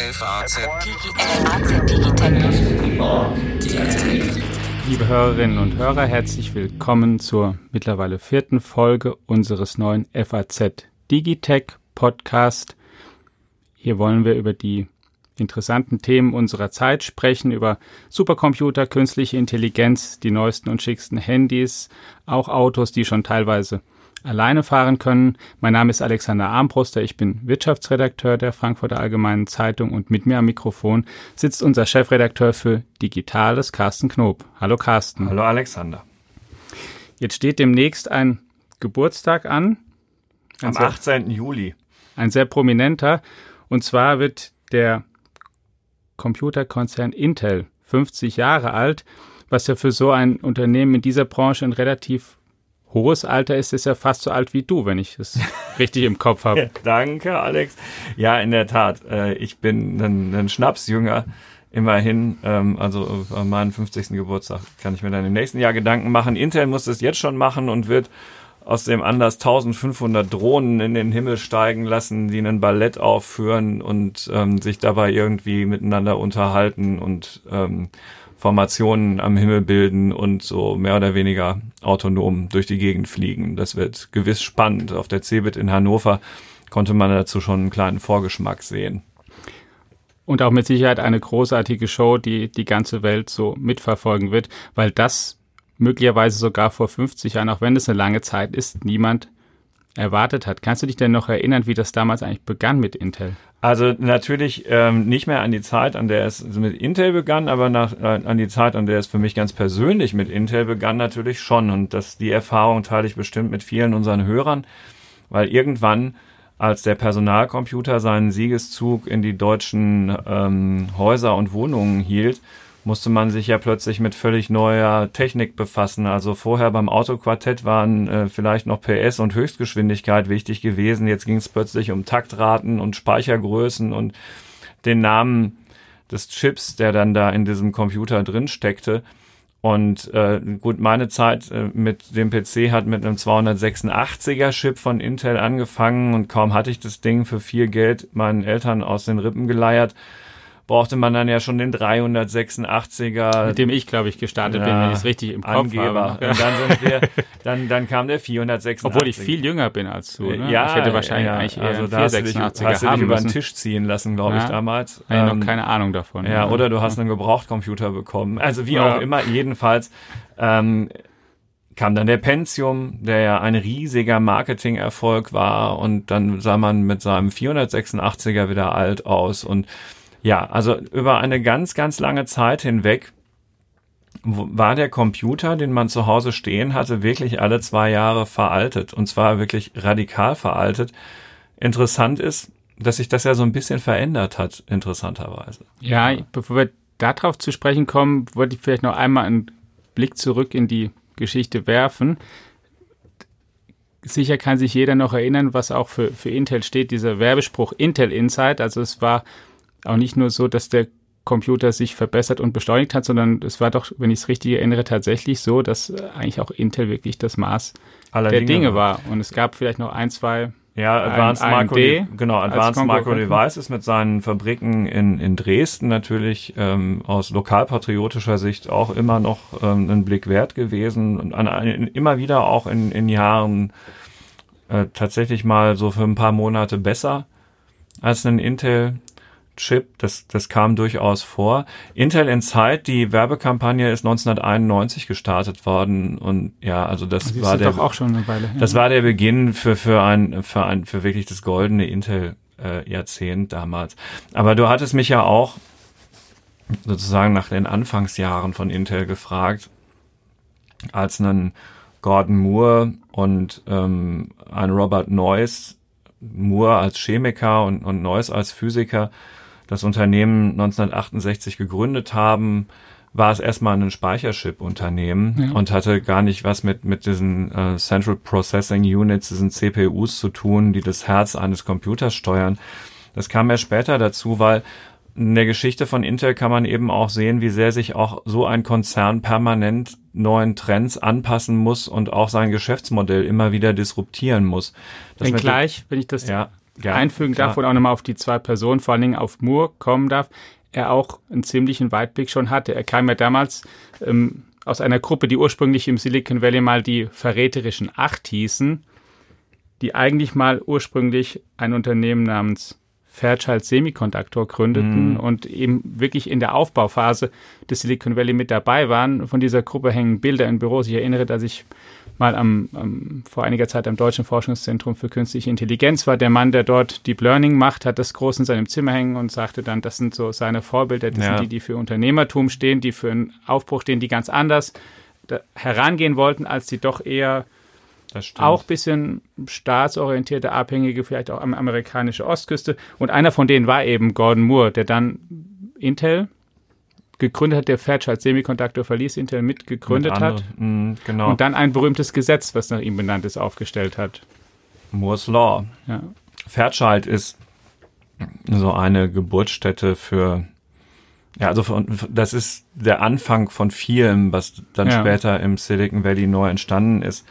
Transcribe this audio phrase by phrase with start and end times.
[0.00, 0.60] FAZ
[4.88, 11.64] Liebe Hörerinnen und Hörer, herzlich willkommen zur mittlerweile vierten Folge unseres neuen FAZ Digitech
[11.96, 12.76] Podcast.
[13.74, 14.86] Hier wollen wir über die
[15.36, 17.78] interessanten Themen unserer Zeit sprechen, über
[18.08, 21.88] Supercomputer, künstliche Intelligenz, die neuesten und schicksten Handys,
[22.24, 23.82] auch Autos, die schon teilweise
[24.22, 25.38] alleine fahren können.
[25.60, 30.38] Mein Name ist Alexander Armbruster, ich bin Wirtschaftsredakteur der Frankfurter Allgemeinen Zeitung und mit mir
[30.38, 34.44] am Mikrofon sitzt unser Chefredakteur für Digitales, Carsten Knob.
[34.60, 35.28] Hallo Carsten.
[35.28, 36.04] Hallo Alexander.
[37.18, 38.40] Jetzt steht demnächst ein
[38.80, 39.78] Geburtstag an.
[40.62, 41.30] Am 18.
[41.30, 41.74] Juli.
[42.16, 43.22] Ein sehr prominenter.
[43.68, 45.04] Und zwar wird der
[46.16, 49.04] Computerkonzern Intel 50 Jahre alt,
[49.48, 52.37] was ja für so ein Unternehmen in dieser Branche ein relativ
[52.94, 55.38] hohes Alter ist, ist ja fast so alt wie du, wenn ich es
[55.78, 56.70] richtig im Kopf habe.
[56.84, 57.76] Danke, Alex.
[58.16, 59.04] Ja, in der Tat.
[59.10, 61.24] Äh, ich bin ein, ein Schnapsjünger.
[61.70, 64.08] Immerhin, ähm, also an meinem 50.
[64.08, 66.34] Geburtstag kann ich mir dann im nächsten Jahr Gedanken machen.
[66.34, 68.08] Intel muss es jetzt schon machen und wird
[68.68, 74.30] aus dem Anlass 1500 Drohnen in den Himmel steigen lassen, die einen Ballett aufführen und
[74.30, 77.88] ähm, sich dabei irgendwie miteinander unterhalten und ähm,
[78.36, 83.56] Formationen am Himmel bilden und so mehr oder weniger autonom durch die Gegend fliegen.
[83.56, 84.92] Das wird gewiss spannend.
[84.92, 86.20] Auf der CeBIT in Hannover
[86.68, 89.02] konnte man dazu schon einen kleinen Vorgeschmack sehen.
[90.26, 94.90] Und auch mit Sicherheit eine großartige Show, die die ganze Welt so mitverfolgen wird, weil
[94.90, 95.37] das
[95.78, 99.28] möglicherweise sogar vor 50 Jahren, auch wenn es eine lange Zeit ist, niemand
[99.96, 100.62] erwartet hat.
[100.62, 103.36] Kannst du dich denn noch erinnern, wie das damals eigentlich begann mit Intel?
[103.60, 107.68] Also natürlich ähm, nicht mehr an die Zeit, an der es mit Intel begann, aber
[107.68, 110.96] nach, äh, an die Zeit, an der es für mich ganz persönlich mit Intel begann,
[110.96, 111.70] natürlich schon.
[111.70, 114.64] Und das, die Erfahrung teile ich bestimmt mit vielen unseren Hörern,
[115.28, 116.14] weil irgendwann,
[116.56, 122.40] als der Personalcomputer seinen Siegeszug in die deutschen ähm, Häuser und Wohnungen hielt,
[122.88, 126.06] musste man sich ja plötzlich mit völlig neuer Technik befassen.
[126.06, 131.06] Also vorher beim Autoquartett waren äh, vielleicht noch PS und Höchstgeschwindigkeit wichtig gewesen.
[131.06, 134.14] Jetzt ging es plötzlich um Taktraten und Speichergrößen und
[134.86, 135.58] den Namen
[136.10, 139.02] des Chips, der dann da in diesem Computer drin steckte.
[139.60, 145.00] Und äh, gut, meine Zeit äh, mit dem PC hat mit einem 286er Chip von
[145.00, 149.18] Intel angefangen und kaum hatte ich das Ding für viel Geld meinen Eltern aus den
[149.18, 149.94] Rippen geleiert
[150.68, 153.46] brauchte man dann ja schon den 386er.
[153.48, 156.10] Mit dem ich, glaube ich, gestartet ja, bin, wenn ich es richtig im Kopf Angeber.
[156.12, 156.28] habe.
[156.28, 157.00] Und dann, sind wir,
[157.42, 158.84] dann, dann kam der 486.
[158.84, 160.30] Obwohl ich viel jünger bin als du.
[160.30, 160.50] Ne?
[160.52, 162.82] Ja, ich hätte wahrscheinlich ja, eigentlich eher also einen da hast du dich, 486er hast
[162.82, 163.28] du dich über den.
[163.28, 164.48] Tisch ziehen lassen, glaube ich, Ja.
[164.48, 165.04] damals.
[165.08, 166.26] Habe ich Ähm, noch keine Ahnung davon.
[166.26, 168.38] ja, oder du hast einen Gebrauchtcomputer bekommen.
[168.38, 168.96] Also wie Ja.
[168.96, 169.90] auch immer, jedenfalls
[170.38, 170.90] ähm,
[171.76, 177.00] kam dann der Pentium, der ja ein riesiger Marketingerfolg war und dann sah man mit
[177.02, 179.66] seinem 486er wieder alt aus und
[180.22, 183.12] ja, also über eine ganz, ganz lange Zeit hinweg
[184.24, 189.06] war der Computer, den man zu Hause stehen hatte, wirklich alle zwei Jahre veraltet und
[189.06, 190.92] zwar wirklich radikal veraltet.
[191.56, 195.64] Interessant ist, dass sich das ja so ein bisschen verändert hat, interessanterweise.
[195.80, 199.50] Ja, bevor wir darauf zu sprechen kommen, wollte ich vielleicht noch einmal einen
[199.94, 202.18] Blick zurück in die Geschichte werfen.
[204.02, 208.12] Sicher kann sich jeder noch erinnern, was auch für, für Intel steht, dieser Werbespruch Intel
[208.12, 208.62] Inside.
[208.62, 209.24] Also es war
[209.84, 210.88] auch nicht nur so, dass der
[211.28, 214.82] Computer sich verbessert und beschleunigt hat, sondern es war doch, wenn ich es richtig erinnere,
[214.84, 217.74] tatsächlich so, dass äh, eigentlich auch Intel wirklich das Maß
[218.12, 219.00] Aller der Dinge war.
[219.10, 222.86] Und es gab vielleicht noch ein, zwei Ja, Ein Advanced AMD Micro, genau, als Advanced
[222.86, 223.14] Micro.
[223.14, 229.38] Devices mit seinen Fabriken in, in Dresden natürlich ähm, aus lokalpatriotischer Sicht auch immer noch
[229.62, 233.74] ähm, einen Blick wert gewesen und an, an, immer wieder auch in, in Jahren
[234.68, 237.26] äh, tatsächlich mal so für ein paar Monate besser
[238.00, 238.94] als ein Intel.
[239.58, 241.66] Chip, das, das kam durchaus vor.
[241.94, 247.72] Intel Inside, die Werbekampagne ist 1991 gestartet worden und ja, also das Das war der
[247.72, 251.02] doch auch schon eine Weile das war der Beginn für, für ein, für ein, für
[251.02, 253.96] wirklich das goldene Intel-Jahrzehnt damals.
[254.32, 255.56] Aber du hattest mich ja auch
[256.84, 259.70] sozusagen nach den Anfangsjahren von Intel gefragt,
[260.92, 261.52] als ein
[262.02, 265.76] Gordon Moore und ähm, ein Robert Noyce,
[266.20, 269.10] Moore als Chemiker und, und Noyce als Physiker,
[269.68, 272.66] das Unternehmen 1968 gegründet haben,
[273.12, 275.52] war es erstmal ein Speicherchip-Unternehmen Ja.
[275.52, 280.28] und hatte gar nicht was mit, mit diesen äh, Central Processing Units, diesen CPUs zu
[280.28, 282.58] tun, die das Herz eines Computers steuern.
[283.14, 284.62] Das kam ja später dazu, weil
[285.16, 288.46] in der Geschichte von Intel kann man eben auch sehen, wie sehr sich auch so
[288.46, 294.74] ein Konzern permanent neuen Trends anpassen muss und auch sein Geschäftsmodell immer wieder disruptieren muss.
[295.16, 296.50] Das mit- Wenngleich, wenn ich das ja,
[296.82, 297.48] ja, einfügen klar.
[297.48, 300.28] darf und auch nochmal auf die zwei Personen, vor allen Dingen auf Moore kommen darf,
[300.72, 302.74] er auch einen ziemlichen Weitblick schon hatte.
[302.74, 303.62] Er kam ja damals
[304.00, 308.84] ähm, aus einer Gruppe, die ursprünglich im Silicon Valley mal die verräterischen Acht hießen,
[309.80, 312.77] die eigentlich mal ursprünglich ein Unternehmen namens
[313.18, 315.20] Fairchild Semiconductor gründeten mm.
[315.20, 317.30] und eben wirklich in der Aufbauphase
[317.68, 319.26] des Silicon Valley mit dabei waren.
[319.26, 320.86] Von dieser Gruppe hängen Bilder in Büros.
[320.88, 321.64] Ich erinnere, dass ich
[322.18, 326.16] mal am, am, vor einiger Zeit am Deutschen Forschungszentrum für Künstliche Intelligenz war.
[326.16, 329.30] Der Mann, der dort Deep Learning macht, hat das groß in seinem Zimmer hängen und
[329.30, 331.36] sagte dann, das sind so seine Vorbilder, das ja.
[331.36, 334.72] sind die, die für Unternehmertum stehen, die für einen Aufbruch stehen, die ganz anders
[335.54, 337.44] herangehen wollten, als die doch eher
[338.38, 342.76] auch ein bisschen staatsorientierte Abhängige, vielleicht auch am amerikanische Ostküste.
[342.98, 345.18] Und einer von denen war eben Gordon Moore, der dann
[345.78, 346.28] Intel
[347.18, 350.44] gegründet hat, der Fairchild Semiconductor verließ, Intel mitgegründet mit hat.
[350.56, 351.30] Mm, genau.
[351.30, 354.22] Und dann ein berühmtes Gesetz, was nach ihm benannt ist, aufgestellt hat.
[354.92, 355.66] Moore's Law.
[355.86, 356.02] Ja.
[356.46, 357.36] Fairchild ist
[358.48, 360.44] so eine Geburtsstätte für,
[361.38, 365.00] ja, also von, das ist der Anfang von vielem, was dann ja.
[365.00, 367.26] später im Silicon Valley neu entstanden ist.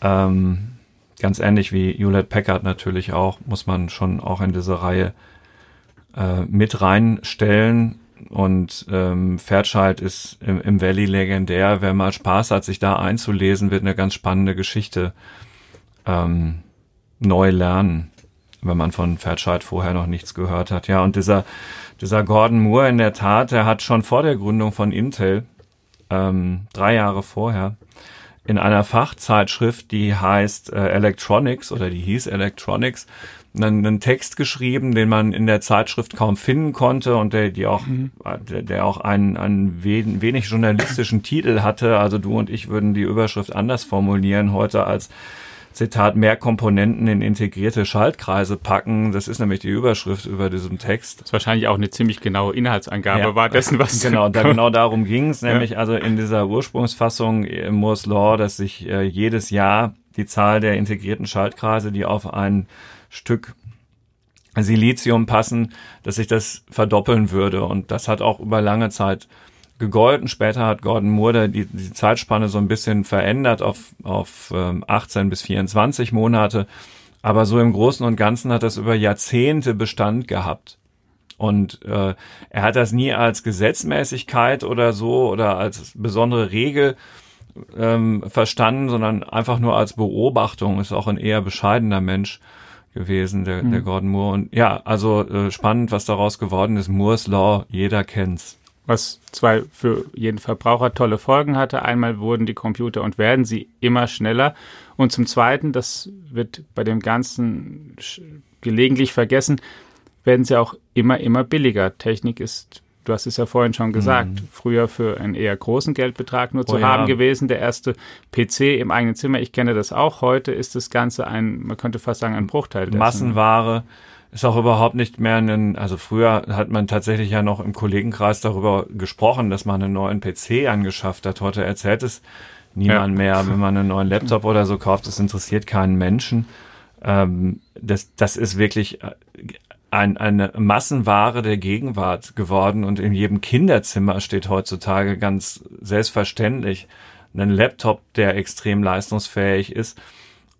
[0.00, 0.72] Ähm,
[1.20, 5.12] ganz ähnlich wie Hewlett Packard natürlich auch, muss man schon auch in diese Reihe
[6.16, 8.00] äh, mit reinstellen.
[8.30, 11.80] Und ähm, Fairchild ist im, im Valley legendär.
[11.80, 15.12] Wer mal Spaß hat, sich da einzulesen, wird eine ganz spannende Geschichte
[16.04, 16.62] ähm,
[17.20, 18.10] neu lernen,
[18.62, 20.88] wenn man von Fairchild vorher noch nichts gehört hat.
[20.88, 21.44] Ja, und dieser,
[22.00, 25.44] dieser Gordon Moore in der Tat, der hat schon vor der Gründung von Intel,
[26.10, 27.76] ähm, drei Jahre vorher,
[28.48, 33.06] in einer Fachzeitschrift, die heißt äh, Electronics oder die hieß Electronics,
[33.54, 37.66] einen, einen Text geschrieben, den man in der Zeitschrift kaum finden konnte und der, die
[37.66, 38.10] auch, mhm.
[38.48, 41.98] der, der auch einen, einen wenig journalistischen Titel hatte.
[41.98, 45.10] Also du und ich würden die Überschrift anders formulieren heute als
[45.78, 49.12] Zitat, mehr Komponenten in integrierte Schaltkreise packen.
[49.12, 51.20] Das ist nämlich die Überschrift über diesem Text.
[51.20, 54.70] Das ist wahrscheinlich auch eine ziemlich genaue Inhaltsangabe ja, war dessen, was genau, da, genau
[54.70, 55.78] darum ging es, nämlich ja.
[55.78, 60.74] also in dieser Ursprungsfassung im Moore's Law, dass sich äh, jedes Jahr die Zahl der
[60.74, 62.66] integrierten Schaltkreise, die auf ein
[63.08, 63.54] Stück
[64.56, 67.62] Silizium passen, dass sich das verdoppeln würde.
[67.62, 69.28] Und das hat auch über lange Zeit
[69.78, 70.28] gegolten.
[70.28, 75.30] Später hat Gordon Moore die, die Zeitspanne so ein bisschen verändert auf, auf ähm, 18
[75.30, 76.66] bis 24 Monate.
[77.22, 80.78] Aber so im Großen und Ganzen hat das über Jahrzehnte Bestand gehabt.
[81.36, 82.14] Und äh,
[82.50, 86.96] er hat das nie als Gesetzmäßigkeit oder so oder als besondere Regel
[87.76, 90.80] ähm, verstanden, sondern einfach nur als Beobachtung.
[90.80, 92.40] Ist auch ein eher bescheidener Mensch
[92.94, 94.34] gewesen, der, der Gordon Moore.
[94.34, 96.88] Und ja, also äh, spannend, was daraus geworden ist.
[96.88, 98.57] Moore's Law, jeder kennt's
[98.88, 101.82] was zwei für jeden Verbraucher tolle Folgen hatte.
[101.82, 104.54] Einmal wurden die Computer und werden sie immer schneller.
[104.96, 107.96] Und zum Zweiten, das wird bei dem Ganzen
[108.62, 109.60] gelegentlich vergessen,
[110.24, 111.98] werden sie auch immer, immer billiger.
[111.98, 114.48] Technik ist, du hast es ja vorhin schon gesagt, mhm.
[114.50, 116.88] früher für einen eher großen Geldbetrag nur oh, zu ja.
[116.88, 117.46] haben gewesen.
[117.46, 117.94] Der erste
[118.32, 120.22] PC im eigenen Zimmer, ich kenne das auch.
[120.22, 122.98] Heute ist das Ganze ein, man könnte fast sagen, ein Bruchteil dessen.
[122.98, 123.84] Massenware
[124.30, 128.40] ist auch überhaupt nicht mehr ein, also früher hat man tatsächlich ja noch im Kollegenkreis
[128.40, 131.40] darüber gesprochen, dass man einen neuen PC angeschafft hat.
[131.40, 132.20] Heute erzählt es
[132.74, 133.24] niemand ja.
[133.24, 136.46] mehr, wenn man einen neuen Laptop oder so kauft, das interessiert keinen Menschen.
[137.02, 139.12] Ähm, das, das ist wirklich äh,
[139.90, 146.86] ein, eine Massenware der Gegenwart geworden und in jedem Kinderzimmer steht heutzutage ganz selbstverständlich
[147.34, 150.00] ein Laptop, der extrem leistungsfähig ist.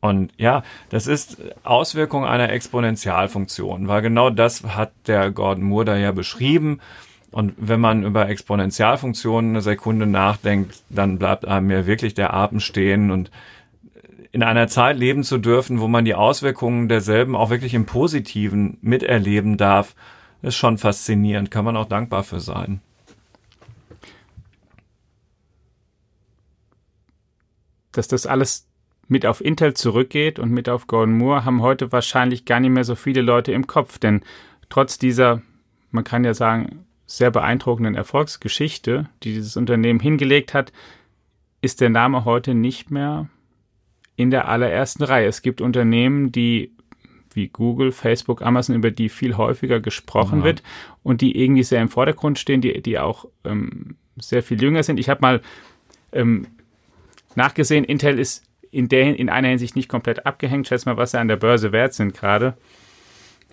[0.01, 5.97] Und ja, das ist Auswirkung einer Exponentialfunktion, weil genau das hat der Gordon Moore da
[5.97, 6.81] ja beschrieben.
[7.31, 12.61] Und wenn man über Exponentialfunktionen eine Sekunde nachdenkt, dann bleibt einem ja wirklich der Atem
[12.61, 13.31] stehen und
[14.31, 18.79] in einer Zeit leben zu dürfen, wo man die Auswirkungen derselben auch wirklich im Positiven
[18.83, 19.95] miterleben darf,
[20.43, 22.81] ist schon faszinierend, kann man auch dankbar für sein.
[27.93, 28.68] Dass das alles
[29.09, 32.85] mit auf Intel zurückgeht und mit auf Gordon Moore, haben heute wahrscheinlich gar nicht mehr
[32.85, 33.99] so viele Leute im Kopf.
[33.99, 34.23] Denn
[34.69, 35.43] trotz dieser,
[35.91, 40.73] man kann ja sagen, sehr beeindruckenden Erfolgsgeschichte, die dieses Unternehmen hingelegt hat,
[41.63, 43.29] ist der Name heute nicht mehr
[44.15, 45.27] in der allerersten Reihe.
[45.27, 46.73] Es gibt Unternehmen, die
[47.33, 50.45] wie Google, Facebook, Amazon, über die viel häufiger gesprochen ja.
[50.45, 50.63] wird
[51.03, 54.99] und die irgendwie sehr im Vordergrund stehen, die, die auch ähm, sehr viel jünger sind.
[54.99, 55.41] Ich habe mal
[56.13, 56.47] ähm,
[57.37, 60.69] nachgesehen, Intel ist in, der, in einer Hinsicht nicht komplett abgehängt.
[60.69, 62.57] Schätz mal, was sie an der Börse wert sind gerade.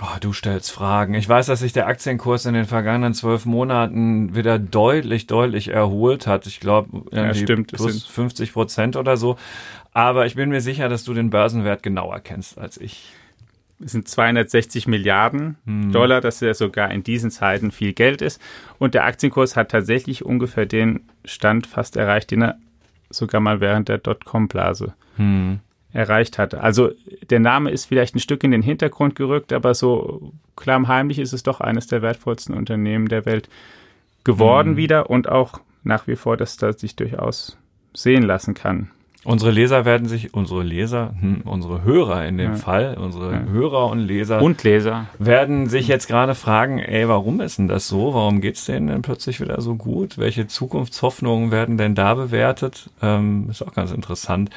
[0.01, 1.13] Oh, du stellst Fragen.
[1.13, 6.27] Ich weiß, dass sich der Aktienkurs in den vergangenen zwölf Monaten wieder deutlich, deutlich erholt
[6.27, 6.47] hat.
[6.47, 9.37] Ich glaube, ja, stimmt, plus 50 Prozent oder so.
[9.93, 13.13] Aber ich bin mir sicher, dass du den Börsenwert genauer kennst als ich.
[13.81, 15.93] es sind 260 Milliarden hm.
[15.93, 18.41] Dollar, dass ja sogar in diesen Zeiten viel Geld ist.
[18.77, 22.57] Und der Aktienkurs hat tatsächlich ungefähr den Stand fast erreicht, den er
[23.09, 25.59] sogar mal während der Dotcom-Blase hm.
[25.93, 26.61] erreicht hatte.
[26.61, 26.91] Also
[27.29, 31.43] der Name ist vielleicht ein Stück in den Hintergrund gerückt, aber so klammheimlich ist es
[31.43, 33.49] doch eines der wertvollsten Unternehmen der Welt
[34.23, 34.77] geworden hm.
[34.77, 37.57] wieder und auch nach wie vor, dass das sich durchaus
[37.93, 38.91] sehen lassen kann.
[39.25, 42.57] Unsere Leser werden sich, unsere Leser, hm, unsere Hörer in dem ja.
[42.57, 43.43] Fall, unsere ja.
[43.43, 47.87] Hörer und Leser und Leser werden sich jetzt gerade fragen, ey, warum ist denn das
[47.87, 48.13] so?
[48.13, 50.19] Warum geht's denen denn plötzlich wieder so gut?
[50.19, 52.91] Welche Zukunftshoffnungen werden denn da bewertet?
[53.01, 54.51] Ähm, ist auch ganz interessant.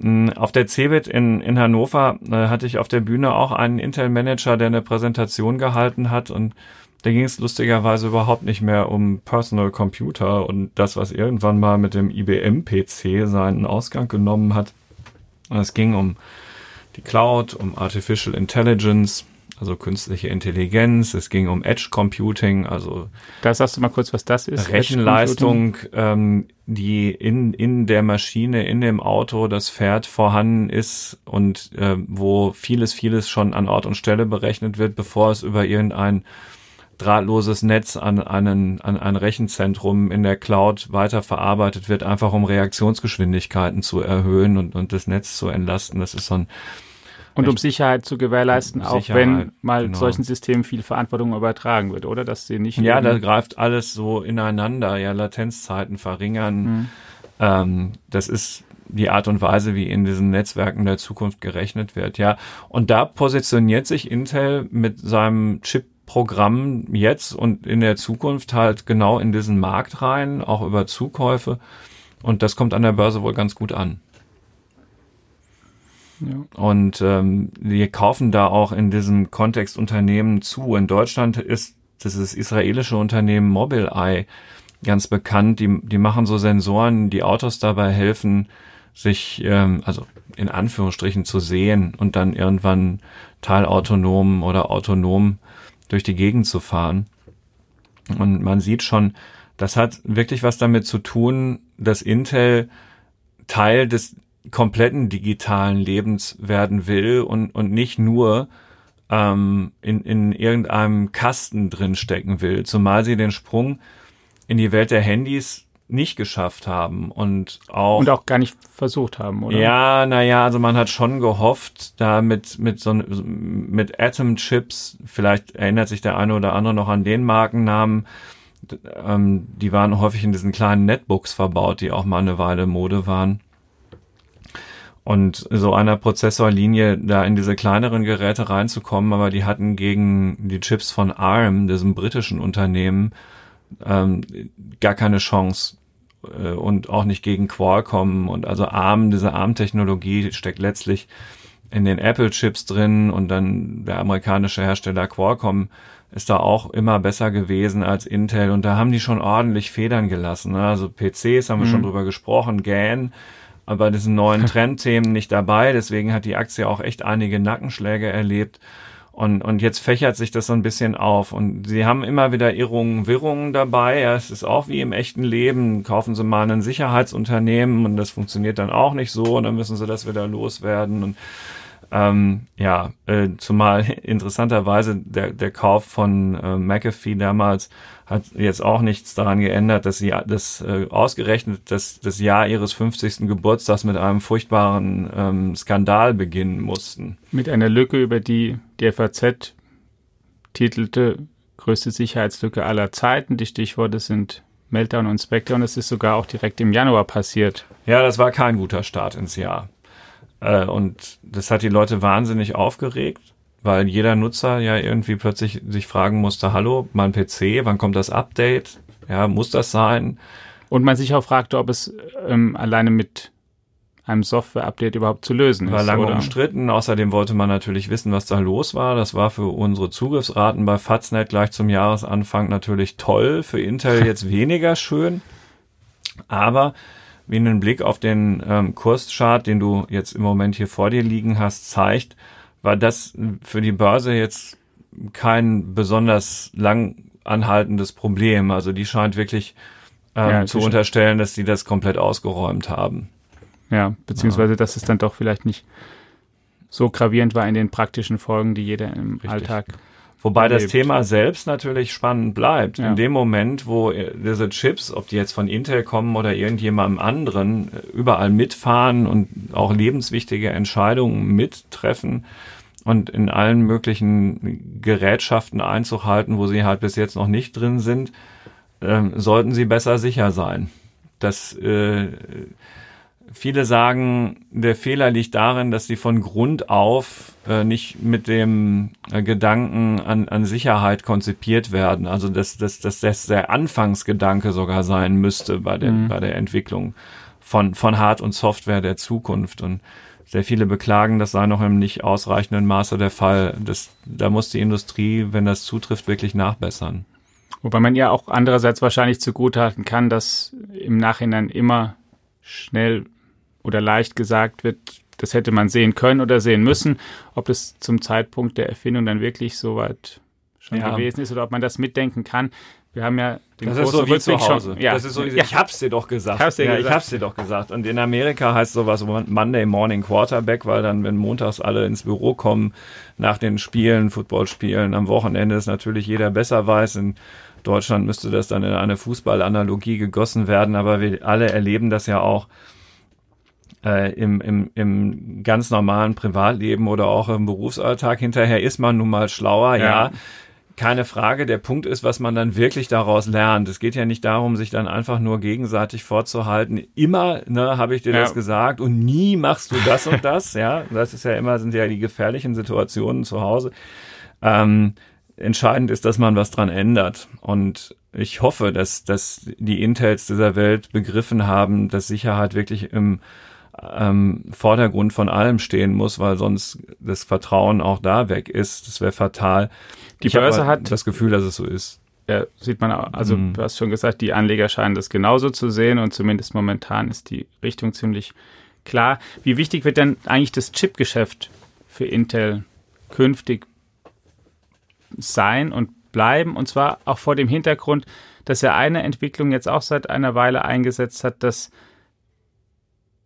[0.00, 3.78] Hm, auf der CeBIT in, in Hannover äh, hatte ich auf der Bühne auch einen
[3.78, 6.54] Intel-Manager, der eine Präsentation gehalten hat und
[7.02, 11.78] da ging es lustigerweise überhaupt nicht mehr um Personal Computer und das, was irgendwann mal
[11.78, 14.72] mit dem IBM-PC seinen Ausgang genommen hat.
[15.50, 16.16] Es ging um
[16.96, 19.24] die Cloud, um Artificial Intelligence,
[19.58, 21.14] also künstliche Intelligenz.
[21.14, 23.08] Es ging um Edge Computing, also
[23.42, 24.70] da sagst du mal kurz, was das ist.
[24.70, 31.70] Rechenleistung, ähm, die in in der Maschine, in dem Auto, das fährt, vorhanden ist und
[31.76, 36.24] äh, wo vieles vieles schon an Ort und Stelle berechnet wird, bevor es über irgendein
[37.00, 43.82] drahtloses Netz an, einen, an ein Rechenzentrum in der Cloud weiterverarbeitet wird, einfach um Reaktionsgeschwindigkeiten
[43.82, 46.00] zu erhöhen und, und das Netz zu entlasten.
[46.00, 46.46] Das ist so ein
[47.34, 49.98] und um Sicherheit zu gewährleisten, Sicherheit, auch wenn mal genau.
[49.98, 52.24] solchen Systemen viel Verantwortung übertragen wird, oder?
[52.24, 52.78] Dass sie nicht.
[52.78, 56.62] Ja, da greift alles so ineinander, ja, Latenzzeiten verringern.
[56.62, 56.88] Mhm.
[57.38, 62.18] Ähm, das ist die Art und Weise, wie in diesen Netzwerken der Zukunft gerechnet wird,
[62.18, 62.36] ja.
[62.68, 68.84] Und da positioniert sich Intel mit seinem Chip Programm jetzt und in der Zukunft halt
[68.84, 71.60] genau in diesen Markt rein, auch über Zukäufe.
[72.20, 74.00] Und das kommt an der Börse wohl ganz gut an.
[76.18, 76.60] Ja.
[76.60, 80.74] Und ähm, wir kaufen da auch in diesem Kontext Unternehmen zu.
[80.74, 84.26] In Deutschland ist das ist israelische Unternehmen Mobileye
[84.82, 85.60] ganz bekannt.
[85.60, 88.48] Die, die machen so Sensoren, die Autos dabei helfen,
[88.94, 92.98] sich, ähm, also in Anführungsstrichen zu sehen und dann irgendwann
[93.42, 95.38] teilautonom oder autonom
[95.90, 97.06] durch die Gegend zu fahren.
[98.18, 99.14] Und man sieht schon,
[99.58, 102.70] das hat wirklich was damit zu tun, dass Intel
[103.46, 104.16] Teil des
[104.50, 108.48] kompletten digitalen Lebens werden will und, und nicht nur
[109.10, 113.80] ähm, in, in irgendeinem Kasten drin stecken will, zumal sie den Sprung
[114.46, 119.18] in die Welt der Handys nicht geschafft haben und auch und auch gar nicht versucht
[119.18, 119.56] haben, oder?
[119.56, 125.56] Ja, naja, also man hat schon gehofft, da mit mit so mit Atom Chips, vielleicht
[125.56, 128.06] erinnert sich der eine oder andere noch an den Markennamen,
[129.04, 133.06] ähm, die waren häufig in diesen kleinen Netbooks verbaut, die auch mal eine Weile Mode
[133.06, 133.40] waren.
[135.02, 140.60] Und so einer Prozessorlinie da in diese kleineren Geräte reinzukommen, aber die hatten gegen die
[140.60, 143.12] Chips von ARM, diesem britischen Unternehmen,
[143.84, 144.20] ähm,
[144.80, 145.78] gar keine Chance
[146.24, 151.08] äh, und auch nicht gegen Qualcomm und also ARM, diese ARM-Technologie steckt letztlich
[151.70, 155.68] in den Apple-Chips drin und dann der amerikanische Hersteller Qualcomm
[156.12, 160.08] ist da auch immer besser gewesen als Intel und da haben die schon ordentlich Federn
[160.08, 160.52] gelassen.
[160.52, 160.66] Ne?
[160.66, 161.70] Also PCs haben wir mhm.
[161.70, 163.12] schon drüber gesprochen, GAN,
[163.66, 168.08] aber bei diesen neuen Trendthemen nicht dabei, deswegen hat die Aktie auch echt einige Nackenschläge
[168.08, 168.58] erlebt.
[169.20, 171.32] Und, und jetzt fächert sich das so ein bisschen auf.
[171.32, 174.00] Und sie haben immer wieder Irrungen, Wirrungen dabei.
[174.00, 175.82] Ja, es ist auch wie im echten Leben.
[175.82, 179.36] Kaufen sie mal ein Sicherheitsunternehmen und das funktioniert dann auch nicht so.
[179.36, 181.02] Und dann müssen sie das wieder loswerden.
[181.02, 181.16] Und
[181.92, 187.70] ähm, ja, äh, zumal interessanterweise der, der Kauf von äh, McAfee damals
[188.06, 192.72] hat jetzt auch nichts daran geändert, dass sie das äh, ausgerechnet das, das Jahr ihres
[192.72, 193.28] 50.
[193.28, 197.18] Geburtstags mit einem furchtbaren ähm, Skandal beginnen mussten.
[197.30, 199.54] Mit einer Lücke, über die die FAZ
[200.52, 201.18] titelte
[201.56, 203.36] größte Sicherheitslücke aller Zeiten.
[203.36, 207.64] Die Stichworte sind Meltdown und Spectre und es ist sogar auch direkt im Januar passiert.
[207.86, 209.68] Ja, das war kein guter Start ins Jahr.
[210.40, 215.86] Äh, und das hat die Leute wahnsinnig aufgeregt weil jeder Nutzer ja irgendwie plötzlich sich
[215.86, 218.80] fragen musste, hallo, mein PC, wann kommt das Update?
[219.08, 220.18] Ja, muss das sein?
[220.68, 221.92] Und man sich auch fragte, ob es
[222.26, 223.32] ähm, alleine mit
[224.06, 225.74] einem Software-Update überhaupt zu lösen ist.
[225.74, 226.14] War lange oder?
[226.14, 226.70] umstritten.
[226.70, 228.96] Außerdem wollte man natürlich wissen, was da los war.
[228.96, 233.42] Das war für unsere Zugriffsraten bei Faznet gleich zum Jahresanfang natürlich toll.
[233.42, 235.22] Für Intel jetzt weniger schön.
[236.28, 236.74] Aber
[237.30, 241.02] wie ein Blick auf den ähm, Kurschart, den du jetzt im Moment hier vor dir
[241.02, 242.16] liegen hast, zeigt,
[242.62, 244.58] war das für die Börse jetzt
[245.12, 248.50] kein besonders lang anhaltendes Problem.
[248.50, 249.54] Also die scheint wirklich
[250.16, 253.08] ähm, ja, zu unterstellen, dass sie das komplett ausgeräumt haben.
[253.70, 254.56] Ja, beziehungsweise ja.
[254.56, 255.64] dass es dann doch vielleicht nicht
[256.68, 259.30] so gravierend war in den praktischen Folgen, die jeder im Richtig.
[259.30, 259.66] Alltag
[260.22, 260.64] Wobei erlebt.
[260.64, 262.78] das Thema selbst natürlich spannend bleibt.
[262.78, 262.90] Ja.
[262.90, 267.70] In dem Moment, wo diese Chips, ob die jetzt von Intel kommen oder irgendjemandem anderen,
[267.94, 272.26] überall mitfahren und auch lebenswichtige Entscheidungen mittreffen
[272.84, 277.80] und in allen möglichen Gerätschaften Einzug halten, wo sie halt bis jetzt noch nicht drin
[277.80, 278.12] sind,
[278.80, 280.70] äh, sollten sie besser sicher sein.
[281.18, 282.08] Das äh,
[283.32, 288.90] Viele sagen, der Fehler liegt darin, dass sie von Grund auf äh, nicht mit dem
[289.12, 292.08] äh, Gedanken an, an Sicherheit konzipiert werden.
[292.08, 296.08] Also dass, dass, dass das der Anfangsgedanke sogar sein müsste bei der, mhm.
[296.08, 296.94] bei der Entwicklung
[297.38, 299.62] von, von Hard- und Software der Zukunft.
[299.62, 299.80] Und
[300.26, 303.56] sehr viele beklagen, das sei noch im nicht ausreichenden Maße der Fall.
[303.64, 307.04] Das, da muss die Industrie, wenn das zutrifft, wirklich nachbessern.
[307.62, 311.96] Wobei man ja auch andererseits wahrscheinlich zugutehalten kann, dass im Nachhinein immer
[312.42, 313.04] schnell
[313.62, 314.78] oder leicht gesagt wird,
[315.18, 316.98] das hätte man sehen können oder sehen müssen,
[317.34, 320.20] ob das zum Zeitpunkt der Erfindung dann wirklich so weit
[320.58, 320.90] schon ja.
[320.90, 322.50] gewesen ist oder ob man das mitdenken kann.
[322.92, 324.72] Wir haben ja den das ist so wie zu Hause.
[324.72, 324.94] Schon, ja.
[324.94, 326.40] Das ist so ich hab's dir doch gesagt.
[326.40, 326.88] Hab's dir ja, gesagt.
[326.88, 327.70] ich hab's dir doch gesagt.
[327.70, 332.34] Und in Amerika heißt sowas Monday Morning Quarterback, weil dann, wenn montags alle ins Büro
[332.34, 332.74] kommen,
[333.16, 336.96] nach den Spielen, Footballspielen, am Wochenende ist natürlich jeder besser weiß.
[336.96, 337.14] In
[337.62, 342.20] Deutschland müsste das dann in eine Fußballanalogie gegossen werden, aber wir alle erleben das ja
[342.20, 342.48] auch
[343.84, 348.18] äh, im, im, im ganz normalen Privatleben oder auch im Berufsalltag.
[348.18, 349.84] Hinterher ist man nun mal schlauer, ja.
[349.84, 350.10] ja.
[350.76, 351.44] Keine Frage.
[351.44, 353.68] Der Punkt ist, was man dann wirklich daraus lernt.
[353.68, 356.80] Es geht ja nicht darum, sich dann einfach nur gegenseitig vorzuhalten.
[356.94, 358.20] Immer, ne, habe ich dir ja.
[358.20, 360.52] das gesagt und nie machst du das und das.
[360.54, 363.72] ja, das ist ja immer, sind ja die gefährlichen Situationen zu Hause.
[364.40, 364.94] Ähm,
[365.36, 367.28] entscheidend ist, dass man was dran ändert.
[367.40, 373.20] Und ich hoffe, dass, dass die Intels dieser Welt begriffen haben, dass Sicherheit wirklich im
[373.82, 378.86] ähm, Vordergrund von allem stehen muss, weil sonst das Vertrauen auch da weg ist.
[378.86, 379.70] Das wäre fatal.
[380.22, 382.00] Die ich Börse hat das Gefühl, dass es so ist.
[382.28, 383.54] Ja, sieht man auch, also mhm.
[383.54, 387.30] du hast schon gesagt, die Anleger scheinen das genauso zu sehen und zumindest momentan ist
[387.30, 388.34] die Richtung ziemlich
[388.84, 389.18] klar.
[389.42, 391.50] Wie wichtig wird denn eigentlich das Chipgeschäft
[391.88, 392.64] für Intel
[393.08, 393.66] künftig
[395.18, 396.56] sein und bleiben?
[396.56, 398.06] Und zwar auch vor dem Hintergrund,
[398.44, 401.70] dass er eine Entwicklung jetzt auch seit einer Weile eingesetzt hat, dass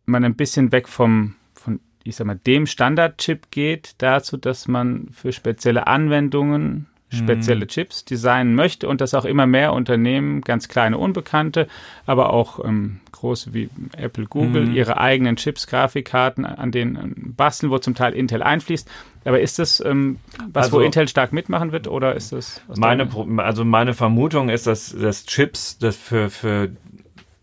[0.07, 5.09] man ein bisschen weg vom, von, ich sag mal, dem Standardchip geht, dazu, dass man
[5.13, 7.69] für spezielle Anwendungen spezielle mhm.
[7.69, 11.69] Chips designen möchte und dass auch immer mehr Unternehmen, ganz kleine Unbekannte,
[12.07, 14.75] aber auch ähm, große wie Apple, Google, mhm.
[14.75, 18.89] ihre eigenen Chips, Grafikkarten an denen basteln, wo zum Teil Intel einfließt.
[19.25, 20.19] Aber ist das ähm,
[20.53, 22.61] was, also, wo Intel stark mitmachen wird oder ist das?
[22.77, 26.71] Meine, also meine Vermutung ist, dass, dass Chips das für, für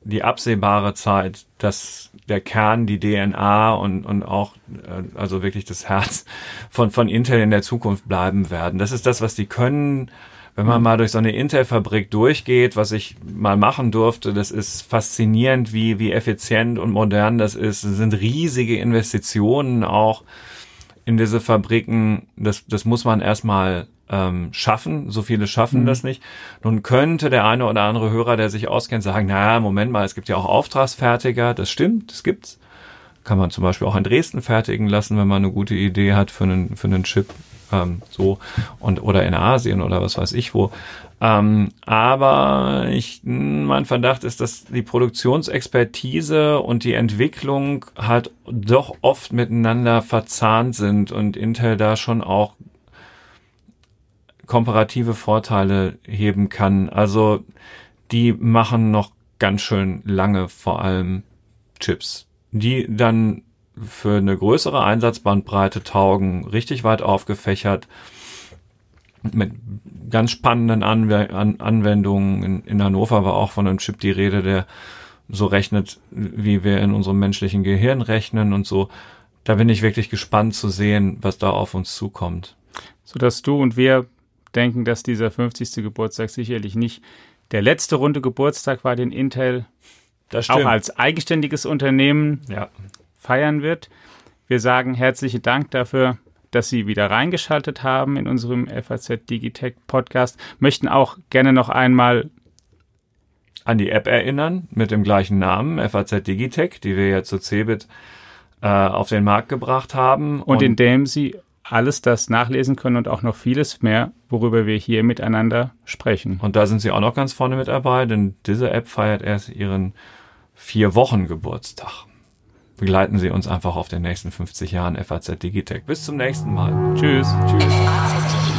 [0.04, 5.88] die absehbare Zeit, dass der Kern, die DNA und, und auch, äh, also wirklich das
[5.90, 6.26] Herz
[6.70, 8.80] von, von Intel in der Zukunft bleiben werden.
[8.80, 10.10] Das ist das, was die können.
[10.56, 10.84] Wenn man mhm.
[10.84, 15.98] mal durch so eine Intel-Fabrik durchgeht, was ich mal machen durfte, das ist faszinierend, wie,
[15.98, 17.84] wie effizient und modern das ist.
[17.84, 20.24] Es sind riesige Investitionen auch
[21.06, 22.28] in diese Fabriken.
[22.36, 25.10] Das, das muss man erstmal ähm, schaffen.
[25.10, 25.86] So viele schaffen mhm.
[25.86, 26.22] das nicht.
[26.64, 30.16] Nun könnte der eine oder andere Hörer, der sich auskennt, sagen, naja, Moment mal, es
[30.16, 31.54] gibt ja auch Auftragsfertiger.
[31.54, 32.60] Das stimmt, das gibt's.
[33.24, 36.32] Kann man zum Beispiel auch in Dresden fertigen lassen, wenn man eine gute Idee hat
[36.32, 37.28] für einen, für einen Chip.
[37.72, 38.40] Ähm, so
[38.80, 40.72] und oder in Asien oder was weiß ich wo.
[41.22, 49.32] Ähm, aber ich, mein Verdacht ist, dass die Produktionsexpertise und die Entwicklung halt doch oft
[49.32, 52.56] miteinander verzahnt sind und Intel da schon auch
[54.48, 56.90] komparative Vorteile heben kann.
[56.90, 57.44] Also
[58.12, 61.24] die machen noch ganz schön lange vor allem
[61.80, 63.44] Chips, die dann
[63.80, 67.88] für eine größere Einsatzbandbreite taugen, richtig weit aufgefächert,
[69.24, 69.54] mit
[70.10, 72.44] ganz spannenden Anw An Anwendungen.
[72.44, 74.68] In, in Hannover war auch von einem Chip die Rede, der
[75.30, 78.90] so rechnet, wie wir in unserem menschlichen Gehirn rechnen und so.
[79.44, 82.56] Da bin ich wirklich gespannt zu sehen, was da auf uns zukommt.
[83.06, 84.06] Sodass du und wir
[84.54, 85.84] denken, dass dieser 50.
[85.84, 87.02] Geburtstag sicherlich nicht
[87.52, 89.66] der letzte runde Geburtstag war, den Intel
[90.48, 92.70] auch als eigenständiges Unternehmen ja.
[93.22, 93.90] Feiern wird.
[94.48, 96.18] Wir sagen herzlichen Dank dafür,
[96.50, 100.38] dass Sie wieder reingeschaltet haben in unserem FAZ Digitech Podcast.
[100.60, 102.30] Möchten auch gerne noch einmal
[103.64, 107.88] an die App erinnern mit dem gleichen Namen, FAZ Digitech, die wir ja zu Cebit
[108.62, 110.42] äh, auf den Markt gebracht haben.
[110.42, 114.66] Und, und in dem Sie alles das nachlesen können und auch noch vieles mehr, worüber
[114.66, 116.40] wir hier miteinander sprechen.
[116.42, 119.50] Und da sind Sie auch noch ganz vorne mit dabei, denn diese App feiert erst
[119.50, 119.94] ihren
[120.56, 122.08] vier Wochen Geburtstag.
[122.82, 125.84] Begleiten Sie uns einfach auf den nächsten 50 Jahren FAZ Digitech.
[125.86, 126.96] Bis zum nächsten Mal.
[126.96, 127.28] Tschüss.
[127.48, 128.51] Tschüss.